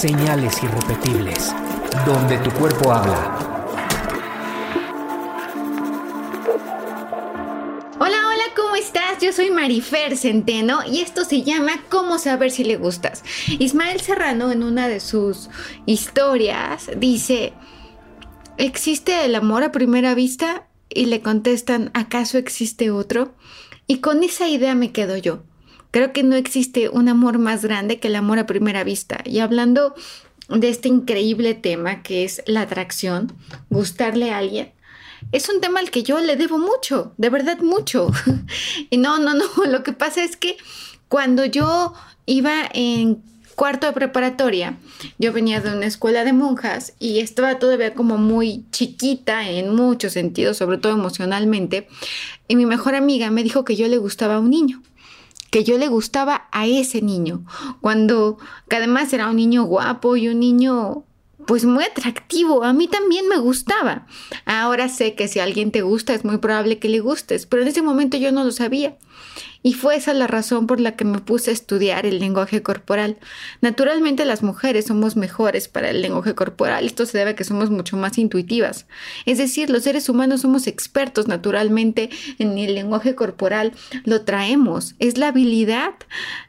[0.00, 1.54] Señales irrepetibles,
[2.06, 3.36] donde tu cuerpo habla.
[7.98, 9.18] Hola, hola, ¿cómo estás?
[9.20, 13.22] Yo soy Marifer Centeno y esto se llama ¿Cómo saber si le gustas?
[13.58, 15.50] Ismael Serrano en una de sus
[15.84, 17.52] historias dice,
[18.56, 20.66] ¿existe el amor a primera vista?
[20.88, 23.34] Y le contestan, ¿acaso existe otro?
[23.86, 25.42] Y con esa idea me quedo yo.
[25.90, 29.20] Creo que no existe un amor más grande que el amor a primera vista.
[29.24, 29.94] Y hablando
[30.48, 33.32] de este increíble tema que es la atracción,
[33.70, 34.72] gustarle a alguien,
[35.32, 38.10] es un tema al que yo le debo mucho, de verdad mucho.
[38.90, 40.56] y no, no, no, lo que pasa es que
[41.08, 41.94] cuando yo
[42.26, 43.22] iba en
[43.56, 44.78] cuarto de preparatoria,
[45.18, 50.14] yo venía de una escuela de monjas y estaba todavía como muy chiquita en muchos
[50.14, 51.86] sentidos, sobre todo emocionalmente,
[52.48, 54.82] y mi mejor amiga me dijo que yo le gustaba a un niño
[55.50, 57.44] que yo le gustaba a ese niño,
[57.80, 61.04] cuando que además era un niño guapo y un niño
[61.46, 64.06] pues muy atractivo, a mí también me gustaba.
[64.44, 67.62] Ahora sé que si a alguien te gusta es muy probable que le gustes, pero
[67.62, 68.96] en ese momento yo no lo sabía.
[69.62, 73.18] Y fue esa la razón por la que me puse a estudiar el lenguaje corporal.
[73.60, 76.86] Naturalmente las mujeres somos mejores para el lenguaje corporal.
[76.86, 78.86] Esto se debe a que somos mucho más intuitivas.
[79.26, 82.08] Es decir, los seres humanos somos expertos naturalmente
[82.38, 83.72] en el lenguaje corporal.
[84.04, 84.94] Lo traemos.
[84.98, 85.92] Es la habilidad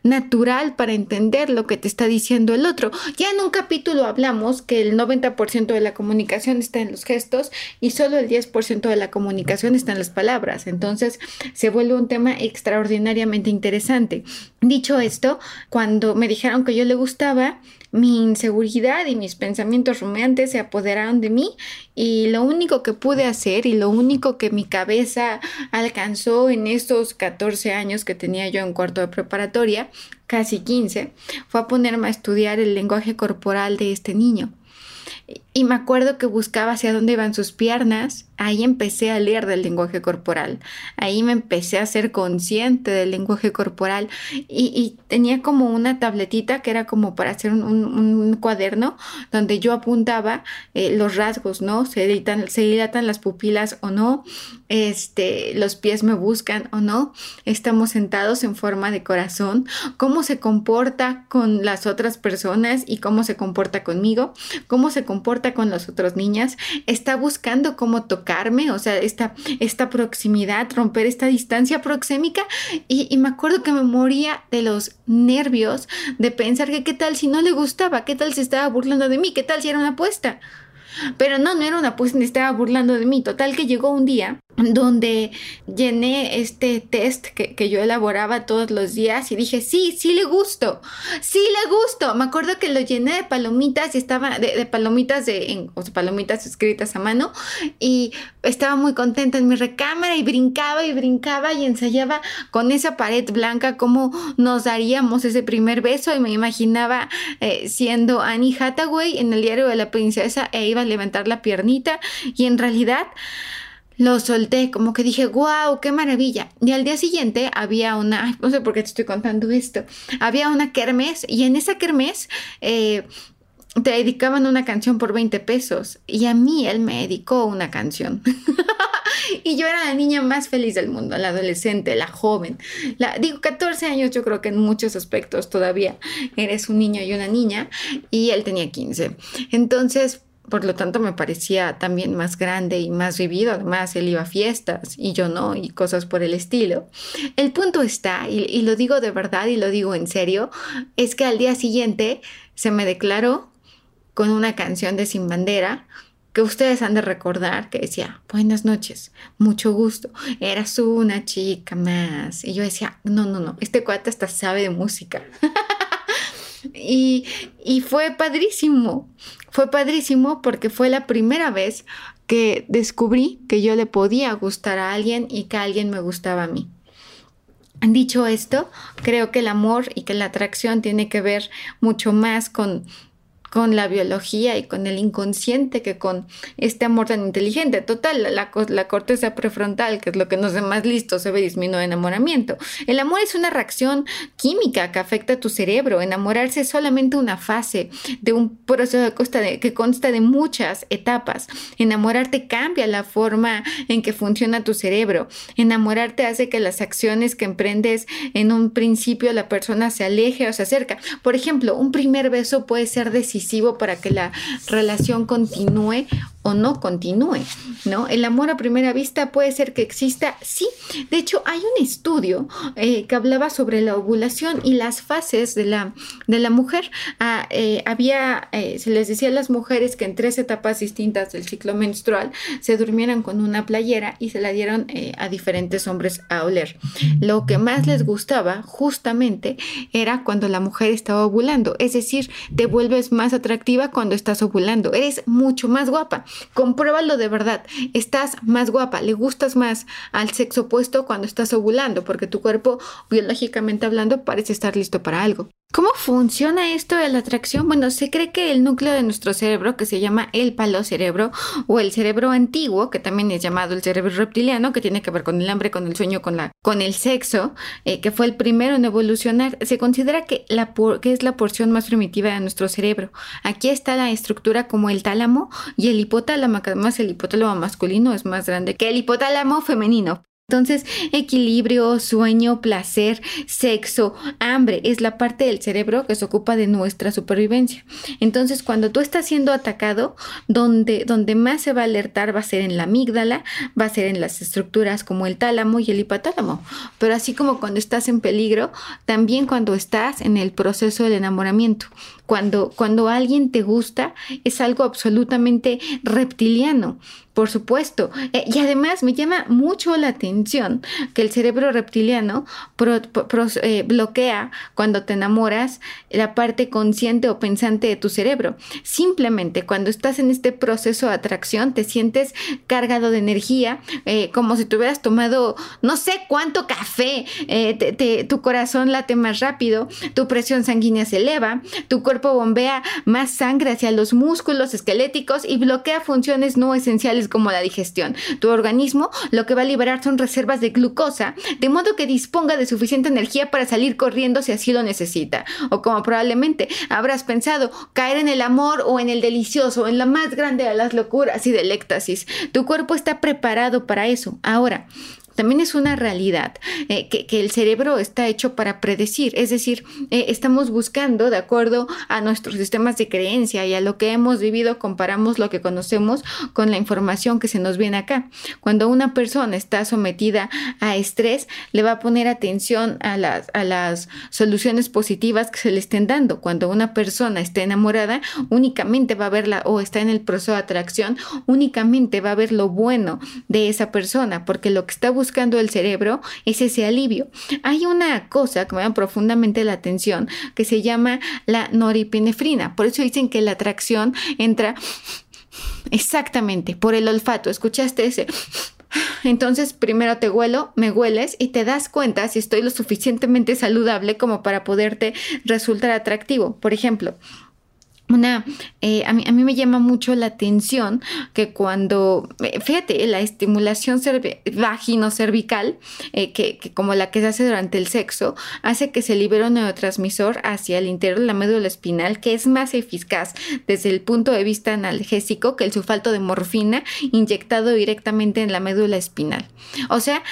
[0.04, 2.92] natural para entender lo que te está diciendo el otro.
[3.18, 7.52] Ya en un capítulo hablamos que el 90% de la comunicación está en los gestos
[7.82, 10.66] y solo el 10% de la comunicación está en las palabras.
[10.66, 11.20] Entonces
[11.54, 13.01] se vuelve un tema extraordinario
[13.50, 14.24] interesante.
[14.62, 17.60] Dicho esto, cuando me dijeron que yo le gustaba,
[17.92, 21.50] mi inseguridad y mis pensamientos rumeantes se apoderaron de mí
[21.94, 27.14] y lo único que pude hacer y lo único que mi cabeza alcanzó en estos
[27.14, 29.90] 14 años que tenía yo en cuarto de preparatoria,
[30.28, 31.12] casi 15,
[31.50, 34.54] fue a ponerme a estudiar el lenguaje corporal de este niño.
[35.54, 38.26] Y me acuerdo que buscaba hacia dónde iban sus piernas.
[38.44, 40.58] Ahí empecé a leer del lenguaje corporal.
[40.98, 44.10] Ahí me empecé a ser consciente del lenguaje corporal.
[44.32, 48.98] Y, tenía como una tabletita que era como para hacer un, cuaderno
[49.32, 50.44] donde yo apuntaba
[50.74, 51.86] eh, los rasgos, ¿no?
[51.86, 54.24] Se dilatan, se dilatan las pupilas o no.
[54.70, 57.14] Este, los pies me buscan o no.
[57.46, 59.68] Estamos sentados en forma de corazón.
[59.98, 64.34] Cómo se comporta con las otras personas y cómo se comporta conmigo.
[64.66, 66.58] Cómo se comporta con las otras niñas,
[66.88, 68.06] está buscando cómo
[68.72, 72.42] o sea, esta, esta proximidad, romper esta distancia proxémica.
[72.88, 75.88] Y, y me acuerdo que me moría de los nervios
[76.18, 79.18] de pensar que qué tal si no le gustaba, qué tal si estaba burlando de
[79.18, 80.40] mí, qué tal si era una apuesta.
[81.18, 83.22] Pero no, no era una apuesta, ni estaba burlando de mí.
[83.24, 85.32] Total que llegó un día donde
[85.66, 90.82] llené este test que, yo elaboraba todos los días y dije, sí, sí le gusto,
[91.22, 92.16] sí le gusto.
[92.16, 96.46] Me acuerdo que lo llené de palomitas y estaba, de, palomitas de, o sea, palomitas
[96.46, 97.32] escritas a mano
[97.80, 98.14] y
[98.44, 103.32] estaba muy contenta en mi recámara y brincaba y brincaba y ensayaba con esa pared
[103.32, 107.10] blanca cómo nos daríamos ese primer beso y me imaginaba
[107.40, 112.00] eh, siendo Annie Hathaway en el diario de la princesa e iba levantar la piernita
[112.36, 113.08] y en realidad
[113.98, 116.50] lo solté, como que dije, wow, qué maravilla.
[116.60, 119.84] Y al día siguiente había una, no sé por qué te estoy contando esto,
[120.20, 122.28] había una kermés y en esa kermés
[122.62, 123.04] eh,
[123.84, 128.24] te dedicaban una canción por 20 pesos y a mí él me dedicó una canción.
[129.44, 132.58] y yo era la niña más feliz del mundo, la adolescente, la joven.
[132.98, 135.98] La, digo, 14 años yo creo que en muchos aspectos todavía
[136.36, 137.70] eres un niño y una niña
[138.10, 139.16] y él tenía 15.
[139.52, 143.54] Entonces, por lo tanto me parecía también más grande y más vivido.
[143.54, 146.88] Además, él iba a fiestas y yo no, y cosas por el estilo.
[147.36, 150.50] El punto está, y, lo digo de verdad y lo digo en serio,
[150.98, 152.22] es que al día siguiente
[152.56, 153.50] se me declaró
[154.14, 155.88] con una canción de Sin Bandera
[156.34, 162.46] que ustedes han de recordar que decía, buenas noches, mucho gusto, eras una chica más.
[162.46, 165.24] Y yo decía, no, no, no, este cuate hasta sabe de música.
[166.74, 167.26] y,
[167.64, 169.10] y fue padrísimo,
[169.50, 171.86] fue padrísimo porque fue la primera vez
[172.28, 176.48] que descubrí que yo le podía gustar a alguien y que alguien me gustaba a
[176.48, 176.70] mí.
[177.82, 178.70] Dicho esto,
[179.02, 181.50] creo que el amor y que la atracción tiene que ver
[181.80, 182.86] mucho más con
[183.52, 186.26] con la biología y con el inconsciente que con
[186.56, 187.82] este amor tan inteligente.
[187.82, 191.42] Total, la, la corteza prefrontal, que es lo que nos hace más listos, se ve
[191.42, 192.58] disminuido enamoramiento.
[192.88, 194.06] El amor es una reacción
[194.38, 196.00] química que afecta a tu cerebro.
[196.00, 197.90] Enamorarse es solamente una fase
[198.22, 199.14] de un proceso
[199.60, 201.48] que consta de muchas etapas.
[201.78, 205.28] Enamorarte cambia la forma en que funciona tu cerebro.
[205.58, 210.54] Enamorarte hace que las acciones que emprendes en un principio la persona se aleje o
[210.54, 211.00] se acerca.
[211.22, 213.41] Por ejemplo, un primer beso puede ser decisivo
[213.78, 214.32] para que la
[214.68, 216.08] relación continúe
[216.44, 217.40] o no continúe,
[217.86, 218.08] ¿no?
[218.08, 220.68] El amor a primera vista puede ser que exista, sí.
[221.12, 225.66] De hecho, hay un estudio eh, que hablaba sobre la ovulación y las fases de
[225.66, 225.94] la,
[226.28, 226.90] de la mujer.
[227.20, 231.32] Ah, eh, había, eh, se les decía a las mujeres que en tres etapas distintas
[231.32, 236.22] del ciclo menstrual se durmieran con una playera y se la dieron a diferentes hombres
[236.30, 236.78] a oler.
[237.20, 239.58] Lo que más les gustaba justamente
[239.94, 244.94] era cuando la mujer estaba ovulando, es decir, te vuelves más atractiva cuando estás ovulando,
[244.94, 246.26] eres mucho más guapa.
[246.54, 247.66] Compruébalo de verdad.
[247.94, 252.80] Estás más guapa, le gustas más al sexo opuesto cuando estás ovulando, porque tu cuerpo,
[253.10, 255.50] biológicamente hablando, parece estar listo para algo.
[255.72, 257.66] ¿Cómo funciona esto de la atracción?
[257.66, 261.32] Bueno, se cree que el núcleo de nuestro cerebro, que se llama el palo cerebro
[261.66, 265.24] o el cerebro antiguo, que también es llamado el cerebro reptiliano, que tiene que ver
[265.24, 268.36] con el hambre, con el sueño, con, la, con el sexo, eh, que fue el
[268.36, 272.68] primero en evolucionar, se considera que, la, que es la porción más primitiva de nuestro
[272.68, 273.14] cerebro.
[273.44, 278.14] Aquí está la estructura como el tálamo y el hipotálamo, que además el hipotálamo masculino
[278.14, 280.22] es más grande que el hipotálamo femenino.
[280.52, 286.68] Entonces, equilibrio, sueño, placer, sexo, hambre es la parte del cerebro que se ocupa de
[286.68, 287.86] nuestra supervivencia.
[288.20, 290.18] Entonces, cuando tú estás siendo atacado,
[290.50, 293.46] donde, donde más se va a alertar va a ser en la amígdala,
[293.80, 296.62] va a ser en las estructuras como el tálamo y el hipotálamo.
[296.98, 298.74] Pero así como cuando estás en peligro,
[299.06, 301.86] también cuando estás en el proceso del enamoramiento.
[302.32, 304.14] Cuando, cuando alguien te gusta,
[304.46, 306.98] es algo absolutamente reptiliano
[307.34, 308.12] por supuesto.
[308.34, 310.82] Eh, y además me llama mucho la atención
[311.14, 312.46] que el cerebro reptiliano
[313.64, 315.80] eh, bloquea cuando te enamoras
[316.10, 318.58] la parte consciente o pensante de tu cerebro.
[318.84, 322.34] Simplemente cuando estás en este proceso de atracción te sientes
[322.68, 327.26] cargado de energía, eh, como si te hubieras tomado no sé cuánto café,
[328.28, 333.72] tu corazón late más rápido, tu presión sanguínea se eleva, tu cuerpo bombea más sangre
[333.72, 338.16] hacia los músculos esqueléticos y bloquea funciones no esenciales como la digestión.
[338.40, 342.58] Tu organismo lo que va a liberar son reservas de glucosa, de modo que disponga
[342.58, 345.46] de suficiente energía para salir corriendo si así lo necesita.
[345.70, 350.06] O como probablemente habrás pensado, caer en el amor o en el delicioso, en la
[350.06, 352.28] más grande de las locuras y del éxtasis.
[352.52, 354.40] Tu cuerpo está preparado para eso.
[354.44, 354.88] Ahora,
[355.36, 356.56] también es una realidad
[356.90, 361.88] eh, que, el cerebro está hecho para predecir, es decir, eh, estamos buscando, de acuerdo
[362.08, 366.24] a nuestros sistemas de creencia y a lo que hemos vivido, comparamos lo que conocemos
[366.54, 368.30] con la información que se nos viene acá.
[368.60, 373.64] Cuando una persona está sometida a estrés, le va a poner atención a las, a
[373.64, 376.42] las soluciones positivas que se le estén dando.
[376.42, 380.60] Cuando una persona está enamorada, únicamente va a verla o está en el proceso de
[380.60, 385.21] atracción, únicamente va a ver lo bueno de esa persona, porque lo que está buscando
[385.22, 387.28] buscando el cerebro es ese alivio.
[387.62, 392.76] Hay una cosa que me da profundamente la atención que se llama la noripinefrina.
[392.76, 394.74] Por eso dicen que la atracción entra
[395.92, 397.52] exactamente por el olfato.
[397.52, 398.26] ¿Escuchaste ese?
[399.24, 404.18] Entonces, primero te huelo, me hueles y te das cuenta si estoy lo suficientemente saludable
[404.18, 405.14] como para poderte
[405.46, 406.58] resultar atractivo.
[406.60, 407.14] Por ejemplo,
[408.14, 408.46] una,
[408.82, 411.02] eh, a, mí, a, mí, me llama mucho la atención
[411.34, 414.02] que cuando, eh, fíjate, la estimulación
[414.54, 415.78] vagino-cervical,
[416.14, 419.56] eh, que, como la que se hace durante el sexo, hace que se libere un
[419.56, 423.34] neurotransmisor hacia el interior de la médula espinal, que es más eficaz
[423.68, 428.60] desde el punto de vista analgésico que el sulfato de morfina inyectado directamente en la
[428.60, 429.48] médula espinal.
[429.90, 430.24] O sea,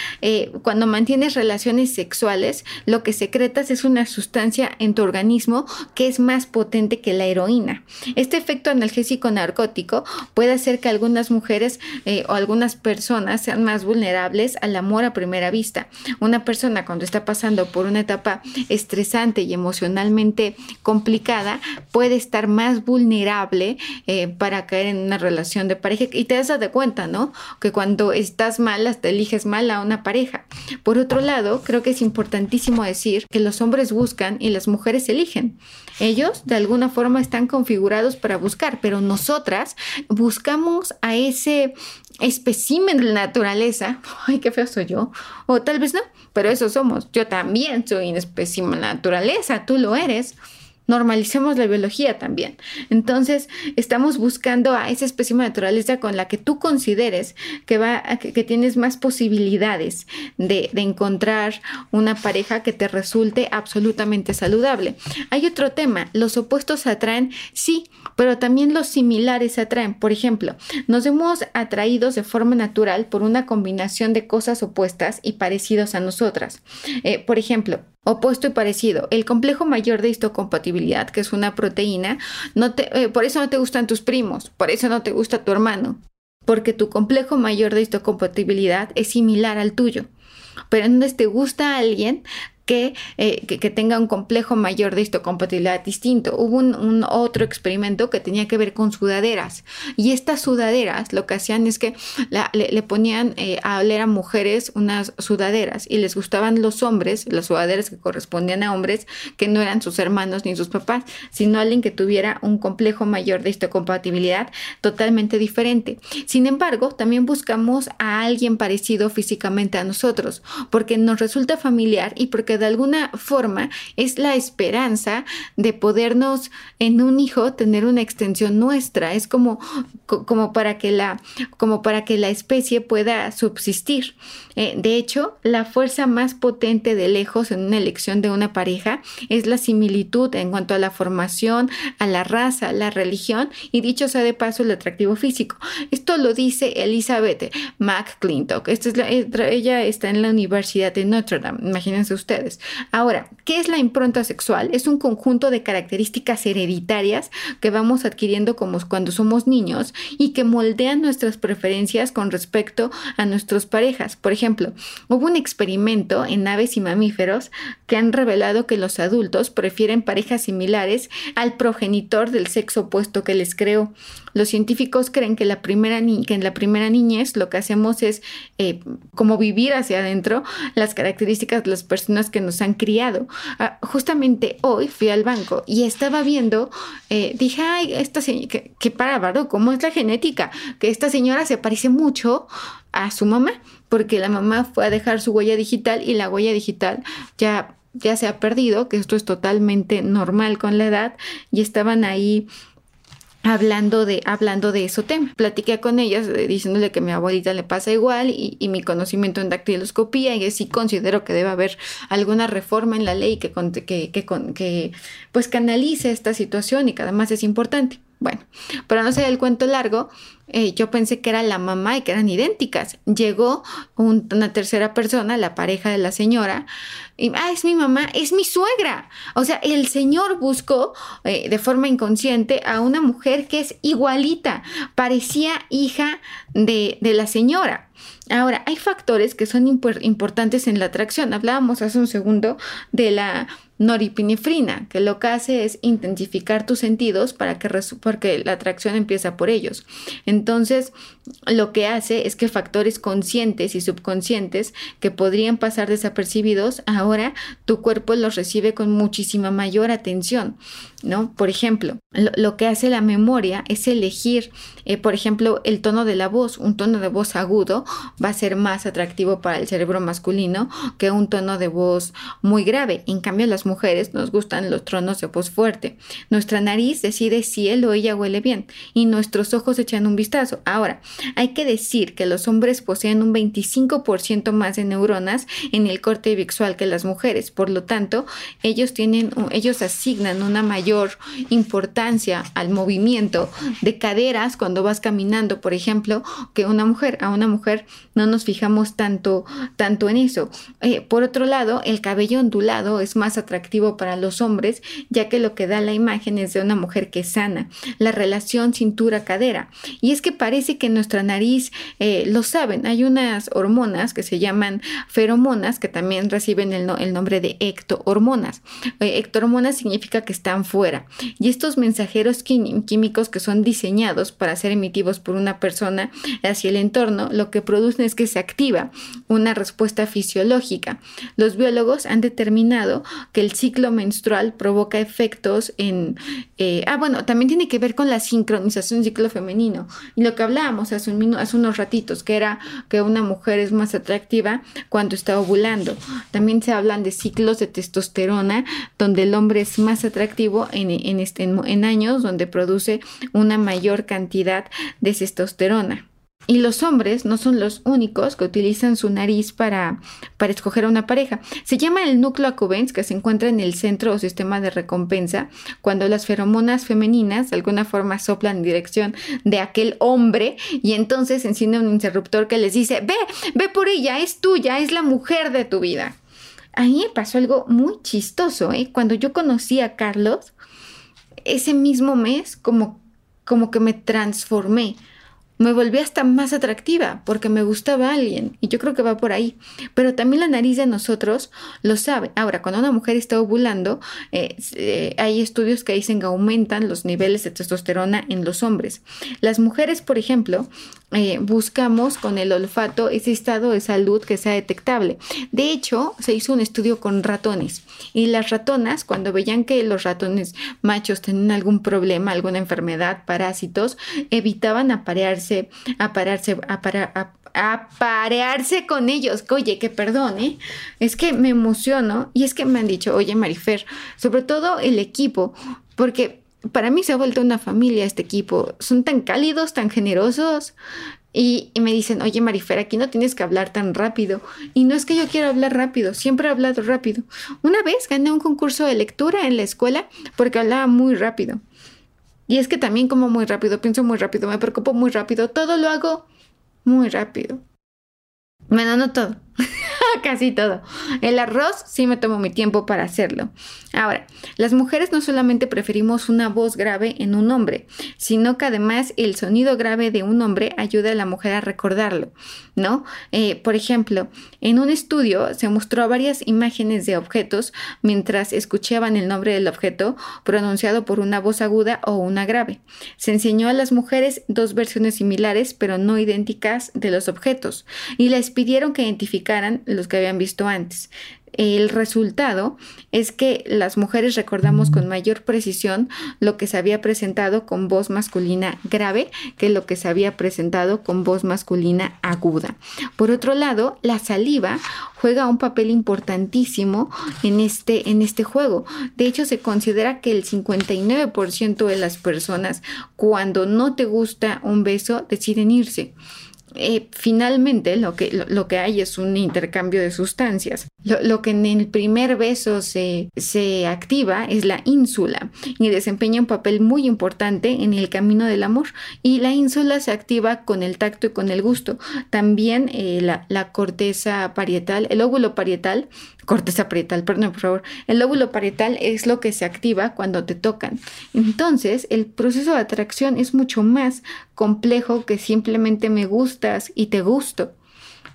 [0.64, 5.66] cuando mantienes relaciones sexuales, lo que secretas es una sustancia en tu organismo
[5.96, 7.69] que es más potente que la heroína.
[8.16, 13.84] Este efecto analgésico narcótico puede hacer que algunas mujeres eh, o algunas personas sean más
[13.84, 15.88] vulnerables al amor a primera vista.
[16.20, 21.60] Una persona cuando está pasando por una etapa estresante y emocionalmente complicada
[21.92, 26.50] puede estar más vulnerable eh, para caer en una relación de pareja y te das
[26.60, 27.32] de cuenta, ¿no?
[27.60, 30.46] Que cuando estás mal, hasta eliges mal a una pareja.
[30.84, 35.10] Por otro lado, creo que es importantísimo decir que los hombres buscan y las mujeres
[35.10, 35.60] eligen.
[36.00, 39.76] Ellos de alguna forma están configurados para buscar, pero nosotras
[40.08, 41.74] buscamos a ese
[42.20, 44.00] especímen de la naturaleza.
[44.28, 45.12] Ay, qué feo soy yo.
[45.46, 46.02] O tal vez no,
[46.34, 47.10] pero eso somos.
[47.12, 50.36] Yo también soy un espécimen de la naturaleza, tú lo eres
[50.90, 52.58] normalicemos la biología también.
[52.90, 57.36] Entonces, estamos buscando a esa especie de naturaleza con la que tú consideres
[57.68, 64.34] que, va, que, tienes más posibilidades de, de, encontrar una pareja que te resulte absolutamente
[64.34, 64.96] saludable.
[65.30, 67.84] Hay otro tema, los opuestos atraen, sí,
[68.16, 69.94] pero también los similares atraen.
[69.94, 70.56] Por ejemplo,
[70.88, 76.00] nos hemos atraídos de forma natural por una combinación de cosas opuestas y parecidos a
[76.00, 76.64] nosotras.
[77.04, 79.08] Eh, por ejemplo, Opuesto y parecido.
[79.12, 82.18] El complejo mayor de histocompatibilidad, que es una proteína,
[82.56, 85.44] no te, eh, por eso no te gustan tus primos, por eso no te gusta
[85.44, 86.00] tu hermano,
[86.46, 90.06] porque tu complejo mayor de histocompatibilidad es similar al tuyo.
[90.70, 92.24] Pero entonces te gusta alguien
[92.70, 96.36] eh, que, tenga un complejo mayor de histocompatibilidad distinto.
[96.38, 99.64] Hubo un, otro experimento que tenía que ver con sudaderas
[99.96, 101.96] y estas sudaderas lo que hacían es que
[102.52, 107.48] le, ponían eh, a oler a mujeres unas sudaderas y les gustaban los hombres, las
[107.48, 109.08] sudaderas que correspondían a hombres
[109.38, 113.42] que no eran sus hermanos ni sus papás, sino alguien que tuviera un complejo mayor
[113.42, 116.00] de histocompatibilidad totalmente diferente.
[116.26, 122.28] Sin embargo, también buscamos a alguien parecido físicamente a nosotros porque nos resulta familiar y
[122.28, 125.26] porque de alguna forma es la esperanza
[125.56, 129.14] de podernos en un hijo tener una extensión nuestra.
[129.14, 129.60] Es como,
[130.06, 131.22] como, para, que la,
[131.58, 134.16] como para que la especie pueda subsistir.
[134.56, 139.02] Eh, de hecho, la fuerza más potente de lejos en una elección de una pareja
[139.30, 144.08] es la similitud en cuanto a la formación, a la raza, la religión y dicho
[144.08, 145.58] sea de paso el atractivo físico.
[145.92, 148.68] Esto lo dice Elizabeth McClintock.
[148.68, 151.60] Esta es ella está en la Universidad de Notre Dame.
[151.62, 152.49] Imagínense ustedes.
[152.92, 154.70] Ahora, ¿qué es la impronta sexual?
[154.74, 157.30] Es un conjunto de características hereditarias
[157.60, 163.26] que vamos adquiriendo como cuando somos niños y que moldean nuestras preferencias con respecto a
[163.26, 164.16] nuestras parejas.
[164.16, 164.74] Por ejemplo,
[165.08, 167.52] hubo un experimento en aves y mamíferos
[167.88, 173.36] que han revelado que los adultos prefieren parejas similares al progenitor del sexo opuesto que
[173.36, 173.94] les creó.
[174.34, 175.50] Los científicos creen que, en
[176.44, 178.22] la primera niñez lo que hacemos es
[178.58, 178.80] eh,
[179.16, 180.44] como vivir hacia adentro
[180.76, 183.28] las características de las personas que nos han criado.
[183.60, 186.70] Ah, justamente hoy fui al banco y estaba viendo,
[187.10, 188.94] eh, dije, ay, esta señora, qué, qué
[189.50, 190.52] ¿cómo es la genética?
[190.80, 192.48] Que esta señora se parece mucho
[192.92, 193.52] a su mamá,
[193.88, 197.04] porque la mamá fue a dejar su huella digital y la huella digital
[197.38, 201.18] ya ya se ha perdido, que esto es totalmente normal con la edad,
[201.52, 202.48] y estaban ahí
[203.44, 205.34] hablando de, hablando de eso tema.
[205.36, 209.42] Platiqué con ellas eh, diciéndole que a mi abuelita le pasa igual y, mi conocimiento
[209.42, 211.78] en dactiloscopía y que sí considero que debe haber
[212.10, 214.92] alguna reforma en la ley que, que, que, que
[215.32, 218.00] pues canalice esta situación y que además es importante.
[218.20, 218.42] Bueno,
[218.88, 220.10] para no ser el cuento largo,
[220.50, 222.98] eh, yo pensé que era la mamá y que eran idénticas.
[223.06, 223.64] Llegó
[223.96, 226.66] una tercera persona, la pareja de la señora,
[227.36, 229.10] ah, es mi mamá, es mi suegra.
[229.36, 234.64] O sea, el señor buscó eh, de forma inconsciente a una mujer que es igualita,
[234.96, 236.20] parecía hija
[236.54, 237.90] de, de la señora.
[238.30, 241.34] Ahora, hay factores que son importantes en la atracción.
[241.34, 242.58] Hablábamos hace un segundo
[242.92, 243.48] de la
[243.80, 247.70] noripinefrina, que lo que hace es intensificar tus sentidos para que
[248.02, 249.86] porque la atracción empieza por ellos.
[250.26, 250.92] Entonces,
[251.48, 257.34] lo que hace es que factores conscientes y subconscientes que podrían pasar desapercibidos, ahora
[257.66, 260.58] tu cuerpo los recibe con muchísima mayor atención,
[261.04, 261.34] ¿no?
[261.34, 264.52] Por ejemplo, lo, que hace la memoria es elegir,
[264.86, 266.58] eh, por ejemplo, el tono de la voz.
[266.58, 267.86] Un tono de voz agudo
[268.24, 272.64] va a ser más atractivo para el cerebro masculino que un tono de voz muy
[272.64, 273.04] grave.
[273.08, 275.98] En cambio, las mujeres nos gustan los tronos de voz fuerte.
[276.30, 280.60] Nuestra nariz decide si él o ella huele bien y nuestros ojos echan un vistazo.
[280.66, 281.02] Ahora,
[281.36, 286.36] hay que decir que los hombres poseen un 25% más de neuronas en el corte
[286.36, 287.52] visual que las mujeres.
[287.52, 288.26] Por lo tanto,
[288.64, 290.89] ellos tienen, ellos asignan una mayor
[291.50, 293.50] importancia al movimiento
[293.82, 297.18] de caderas cuando vas caminando, por ejemplo, que una mujer.
[297.22, 300.50] A una mujer no nos fijamos tanto, tanto en eso.
[300.82, 305.40] Eh, por otro lado, el cabello ondulado es más atractivo para los hombres, ya que
[305.40, 307.70] lo que da la imagen es de una mujer que sana.
[307.98, 309.70] La relación cintura-cadera.
[310.02, 312.86] Y es que parece que nuestra nariz eh, lo saben.
[312.86, 318.62] Hay unas hormonas que se llaman feromonas que también reciben el, el nombre de ectohormonas.
[319.00, 320.79] Eh, ectohormonas significa que están fuera.
[321.40, 326.12] Y estos mensajeros químicos que son diseñados para ser emitidos por una persona
[326.44, 328.92] hacia el entorno, lo que producen es que se activa
[329.28, 331.00] una respuesta fisiológica.
[331.36, 336.18] Los biólogos han determinado que el ciclo menstrual provoca efectos en...
[336.58, 339.88] Eh, ah, bueno, también tiene que ver con la sincronización del ciclo femenino.
[340.16, 343.72] Y lo que hablábamos hace, un hace unos ratitos, que era que una mujer es
[343.72, 345.96] más atractiva cuando está ovulando.
[346.32, 348.66] También se hablan de ciclos de testosterona,
[348.98, 353.00] donde el hombre es más atractivo en, este, en años, donde produce
[353.34, 354.66] una mayor cantidad
[355.02, 356.10] de testosterona.
[356.48, 360.00] Y los hombres no son los únicos que utilizan su nariz para,
[360.38, 361.42] para escoger a una pareja.
[361.64, 365.50] Se llama el núcleo accumbens, que se encuentra en el centro o sistema de recompensa,
[365.82, 371.46] cuando las feromonas femeninas de alguna forma soplan en dirección de aquel hombre y entonces
[371.46, 373.14] enciende un interruptor que les dice, ve,
[373.54, 376.16] ve por ella, es tuya, es la mujer de tu vida.
[376.80, 378.90] A mí me pasó algo muy chistoso, ¿eh?
[378.94, 380.54] Cuando yo conocí a Carlos,
[381.44, 383.02] ese mismo mes como,
[383.44, 384.96] como que me transformé
[385.60, 389.34] me volví hasta más atractiva porque me gustaba alguien y yo creo que va por
[389.34, 389.58] ahí.
[389.94, 391.52] Pero también la nariz de nosotros
[391.82, 392.32] lo sabe.
[392.36, 394.00] Ahora, cuando una mujer está ovulando,
[394.32, 399.02] eh, eh, hay estudios que dicen que aumentan los niveles de testosterona en los hombres.
[399.42, 400.68] Las mujeres, por ejemplo,
[401.12, 405.18] eh, buscamos con el olfato ese estado de salud que sea detectable.
[405.52, 410.04] De hecho, se hizo un estudio con ratones y las ratonas, cuando veían que los
[410.04, 413.98] ratones machos tenían algún problema, alguna enfermedad, parásitos,
[414.30, 416.60] evitaban aparearse, aparearse,
[417.54, 419.44] aparearse con ellos.
[419.50, 420.58] Oye, que perdón, ¿eh?
[421.00, 423.86] Es que me emociono y es que me han dicho, oye, Marifer,
[424.18, 425.54] sobre todo el equipo,
[425.96, 426.40] porque
[426.72, 428.76] para mí se ha vuelto una familia este equipo.
[428.80, 430.74] Son tan cálidos, tan generosos.
[431.42, 434.42] Y, me dicen, oye Marifer, aquí no tienes que hablar tan rápido.
[434.74, 437.24] Y no es que yo quiera hablar rápido, siempre he hablado rápido.
[437.62, 441.62] Una vez gané un concurso de lectura en la escuela porque hablaba muy rápido.
[442.46, 445.78] Y es que también como muy rápido, pienso muy rápido, me preocupo muy rápido, todo
[445.78, 446.26] lo hago
[446.84, 447.60] muy rápido.
[448.68, 449.38] Bueno, no todo.
[450.24, 450.82] Casi todo.
[451.22, 453.50] El arroz sí me tomo mi tiempo para hacerlo.
[453.94, 457.88] Ahora, las mujeres no solamente preferimos una voz grave en un hombre,
[458.18, 462.32] sino que además el sonido grave de un hombre ayuda a la mujer a recordarlo,
[462.76, 463.04] ¿no?
[463.32, 464.30] Eh, por ejemplo,
[464.62, 470.16] en un estudio se mostró varias imágenes de objetos mientras escuchaban el nombre del objeto
[470.44, 472.80] pronunciado por una voz aguda o una grave.
[473.18, 477.86] Se enseñó a las mujeres dos versiones similares pero no idénticas de los objetos
[478.18, 479.49] y les pidieron que identificaran
[479.86, 481.10] los que habían visto antes.
[481.54, 482.78] El resultado
[483.12, 488.10] es que las mujeres recordamos con mayor precisión lo que se había presentado con voz
[488.10, 492.76] masculina grave que lo que se había presentado con voz masculina aguda.
[493.16, 494.80] Por otro lado, la saliva
[495.16, 497.10] juega un papel importantísimo
[497.44, 498.86] en este, en este juego.
[499.18, 502.84] De hecho, se considera que el 59% de las personas
[503.16, 506.14] cuando no te gusta un beso deciden irse.
[506.76, 510.88] Eh, finalmente lo que, lo, que hay es un intercambio de sustancias.
[511.04, 516.48] Lo, que en el primer beso se, se, activa es la ínsula y desempeña un
[516.48, 518.88] papel muy importante en el camino del amor.
[519.24, 521.98] Y la ínsula se activa con el tacto y con el gusto.
[522.30, 526.10] También eh, la, la corteza parietal, el óvulo parietal
[526.50, 527.84] corteza parietal, perdón, por favor.
[528.08, 531.00] El lóbulo parietal es lo que se activa cuando te tocan.
[531.36, 534.24] Entonces, el proceso de atracción es mucho más
[534.60, 537.72] complejo que simplemente me gustas y te gusto.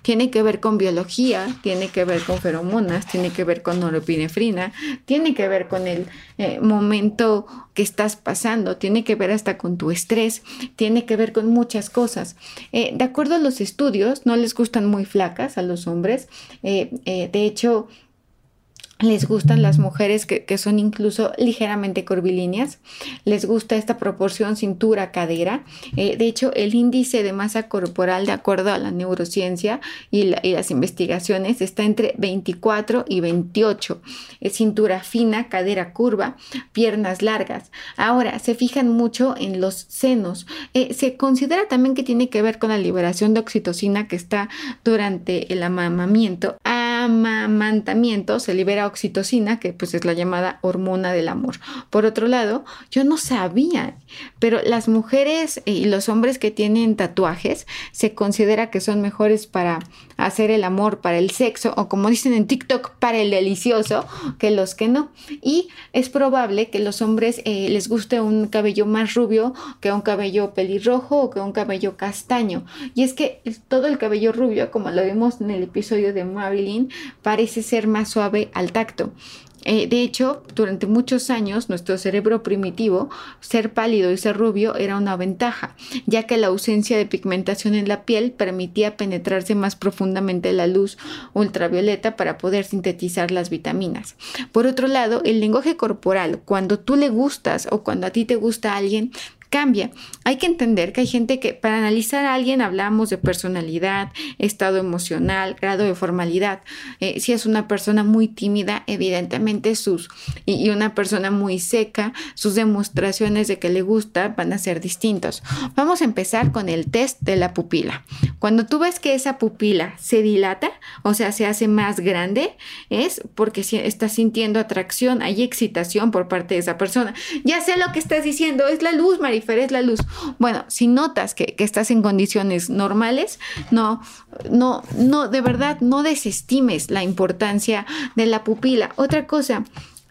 [0.01, 4.73] Tiene que ver con biología, tiene que ver con feromonas, tiene que ver con norepinefrina,
[5.05, 6.07] tiene que ver con el
[6.39, 10.41] eh, momento que estás pasando, tiene que ver hasta con tu estrés,
[10.75, 12.37] tiene que ver con muchas cosas.
[12.71, 16.27] Eh, de acuerdo a los estudios, no les gustan muy flacas a los hombres.
[16.63, 17.87] Eh, de hecho,
[18.99, 22.79] les gustan las mujeres que, son incluso ligeramente curvilíneas,
[23.25, 25.65] les gusta esta proporción cintura-cadera.
[25.97, 29.81] Eh, de hecho, el índice de masa corporal, de acuerdo a la neurociencia
[30.11, 34.01] y, las investigaciones, está entre 24 y 28.
[34.39, 36.37] Es cintura fina, cadera curva,
[36.71, 37.71] piernas largas.
[37.97, 40.47] Ahora, se fijan mucho en los senos.
[40.73, 44.47] Eh, se considera también que tiene que ver con la liberación de oxitocina que está
[44.85, 46.55] durante el amamamiento
[47.05, 51.55] amamantamiento se libera oxitocina, que pues es la llamada hormona del amor.
[51.89, 53.97] Por otro lado, yo no sabía,
[54.39, 59.79] pero las mujeres y los hombres que tienen tatuajes se considera que son mejores para
[60.17, 64.05] hacer el amor, para el sexo, o como dicen en TikTok, para el delicioso,
[64.37, 65.11] que los que no.
[65.41, 70.01] Y es probable que los hombres eh, les guste un cabello más rubio que un
[70.01, 72.65] cabello pelirrojo o que un cabello castaño.
[72.93, 76.89] Y es que todo el cabello rubio, como lo vimos en el episodio de Marilyn,
[77.21, 79.11] parece ser más suave al tacto.
[79.65, 83.09] Eh, de hecho, durante muchos años, nuestro cerebro primitivo,
[83.41, 87.87] ser pálido y ser rubio era una ventaja, ya que la ausencia de pigmentación en
[87.87, 90.99] la piel permitía penetrarse más profundamente la luz
[91.33, 94.15] ultravioleta para poder sintetizar las vitaminas.
[94.51, 98.35] Por otro lado, el lenguaje corporal, cuando tú le gustas o cuando a ti te
[98.35, 99.11] gusta alguien,
[99.49, 99.89] cambia.
[100.27, 104.77] Hay que entender que hay gente que para analizar a alguien hablamos de personalidad, estado
[104.77, 106.61] emocional, grado de formalidad.
[106.99, 110.09] Eh, si es una persona muy tímida, evidentemente sus
[110.47, 115.43] y, una persona muy seca, sus demostraciones de que le gusta van a ser distintos.
[115.75, 118.03] Vamos a empezar con el test de la pupila.
[118.39, 120.71] Cuando tú ves que esa pupila se dilata,
[121.03, 122.57] o sea, se hace más grande,
[122.89, 127.13] es porque estás sintiendo atracción, hay excitación por parte de esa persona.
[127.43, 129.99] Ya sé lo que estás diciendo, es la luz, Marifé es la luz.
[130.39, 133.39] Bueno, si notas que, que estás en condiciones normales,
[133.71, 134.01] no,
[134.49, 138.91] no, no, de verdad, no desestimes la importancia de la pupila.
[138.95, 139.63] Otra cosa,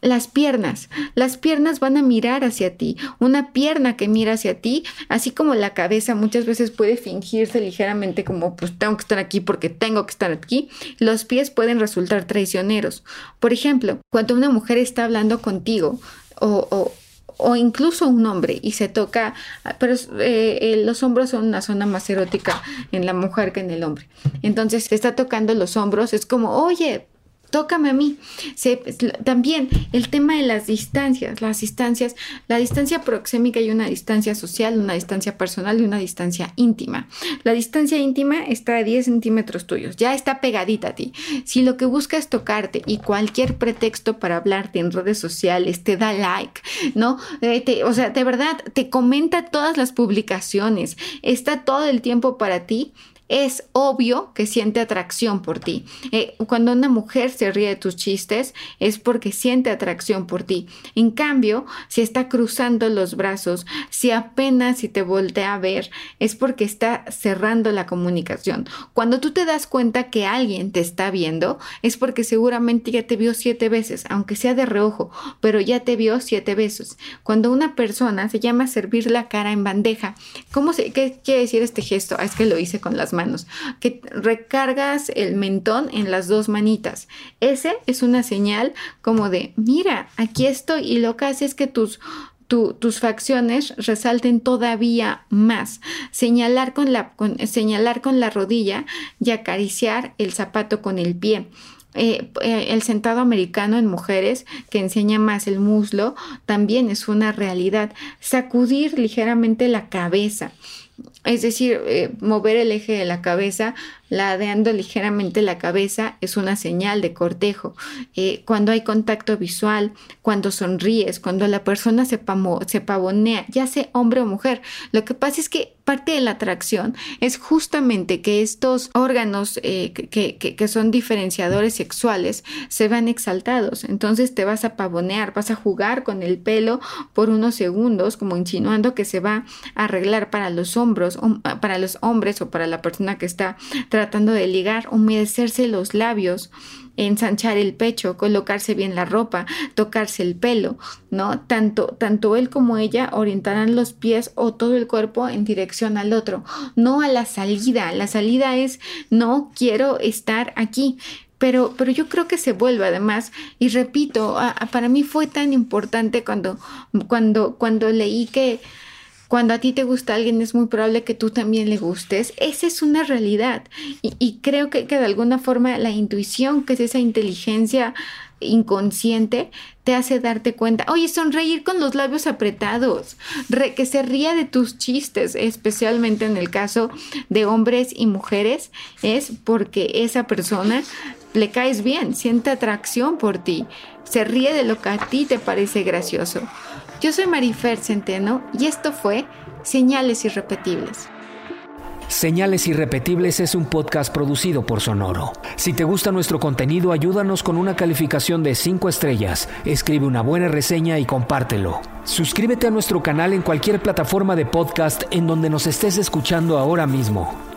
[0.05, 0.91] las piernas.
[1.15, 2.97] Las piernas van a mirar hacia ti.
[3.19, 8.23] Una pierna que mira hacia ti, así como la cabeza muchas veces puede fingirse ligeramente
[8.23, 10.69] como pues tengo que estar aquí porque tengo que estar aquí.
[10.99, 13.03] Los pies pueden resultar traicioneros.
[13.41, 15.99] Por ejemplo, cuando una mujer está hablando contigo
[16.39, 16.93] o, o
[17.57, 19.35] incluso un hombre y se toca,
[19.79, 23.71] pero eh, eh, los hombros son una zona más erótica en la mujer que en
[23.71, 24.09] el hombre.
[24.43, 27.07] Entonces se está tocando los hombros, es como, oye,
[27.55, 28.19] tócame a mí.
[29.23, 32.17] también el tema de las distancias, las distancias,
[32.49, 37.07] la distancia proxémica y una distancia social, una distancia personal y una distancia íntima.
[37.45, 41.13] La distancia íntima está a 10 centímetros tuyos, ya está pegadita a ti.
[41.45, 45.97] Si lo que busca es tocarte y cualquier pretexto para hablarte en redes sociales te
[45.97, 46.61] da like,
[46.97, 47.19] ¿no?
[47.41, 52.67] Eh, o sea, de verdad, te comenta todas las publicaciones, está todo el tiempo para
[52.67, 52.93] ti
[53.29, 55.85] es obvio que siente atracción por ti.
[56.13, 60.67] Eh, cuando una mujer se ríe de tus chistes es porque siente atracción por ti.
[60.95, 66.37] En cambio, si está cruzando los brazos, si apenas si te voltea a ver, es
[66.37, 68.69] porque está cerrando la comunicación.
[68.93, 73.17] Cuando tú te das cuenta que alguien te está viendo, es porque seguramente ya te
[73.17, 75.11] vio siete veces, aunque sea de reojo,
[75.41, 76.99] pero ya te vio siete veces.
[77.23, 80.15] Cuando una persona se llama servir la cara en bandeja,
[80.53, 82.17] ¿cómo se, ¿qué quiere decir este gesto?
[82.19, 83.47] Ah, es que lo hice con las manos,
[83.81, 87.09] que recargas el mentón en las dos manitas.
[87.41, 91.67] Ese es una señal como de, mira, aquí estoy y lo que hace es que
[91.67, 92.01] tus,
[92.47, 95.81] tus facciones resalten todavía más.
[96.11, 97.15] Señalar con, la,
[97.47, 98.85] señalar con la rodilla
[99.19, 101.49] y acariciar el zapato con el pie.
[101.97, 107.33] Eh, eh, el sentado americano en mujeres que enseña más el muslo también es una
[107.33, 107.93] realidad.
[108.21, 110.51] Sacudir ligeramente la cabeza
[111.25, 113.75] es decir, eh, mover el eje de la cabeza,
[114.11, 117.75] ladeando ligeramente la cabeza, es una señal de cortejo.
[118.15, 122.21] Eh, cuando hay contacto visual, cuando sonríes, cuando la persona se,
[122.67, 126.33] se pavonea, ya sea hombre o mujer, lo que pasa es que parte de la
[126.33, 133.85] atracción es justamente que estos órganos eh, que, que, son diferenciadores sexuales se van exaltados.
[133.85, 136.81] Entonces te vas a pavonear, vas a jugar con el pelo
[137.13, 141.14] por unos segundos, como insinuando que se va a arreglar para los hombros,
[141.61, 143.57] para los hombres o para la persona que está
[143.89, 146.51] tratando de ligar, humedecerse los labios
[146.97, 150.79] ensanchar el pecho, colocarse bien la ropa, tocarse el pelo,
[151.11, 151.41] ¿no?
[151.41, 156.13] Tanto, tanto él como ella orientarán los pies o todo el cuerpo en dirección al
[156.13, 156.45] otro,
[156.77, 157.93] no a la salida.
[157.93, 160.99] La salida es no quiero estar aquí.
[161.37, 164.39] Pero, pero yo creo que se vuelve además, y repito,
[164.71, 166.59] para mí fue tan importante cuando,
[167.09, 168.61] cuando, cuando leí que,
[169.35, 172.33] cuando a ti te gusta alguien es muy probable que tú también le gustes.
[172.37, 173.65] Esa es una realidad.
[174.01, 177.95] Y, creo que, de alguna forma la intuición, que es esa inteligencia
[178.39, 179.51] inconsciente,
[179.83, 183.17] te hace darte cuenta, oye, sonreír con los labios apretados,
[183.75, 186.91] que se ría de tus chistes, especialmente en el caso
[187.29, 188.71] de hombres y mujeres,
[189.03, 190.85] es porque esa persona
[191.33, 193.67] le caes bien, siente atracción por ti,
[194.05, 196.41] se ríe de lo que a ti te parece gracioso.
[197.01, 199.27] Yo soy Marifer Centeno y esto fue
[199.63, 201.09] Señales Irrepetibles.
[202.09, 205.33] Señales Irrepetibles es un podcast producido por Sonoro.
[205.57, 210.49] Si te gusta nuestro contenido, ayúdanos con una calificación de 5 estrellas, escribe una buena
[210.49, 211.81] reseña y compártelo.
[212.05, 216.87] Suscríbete a nuestro canal en cualquier plataforma de podcast en donde nos estés escuchando ahora
[216.87, 217.54] mismo.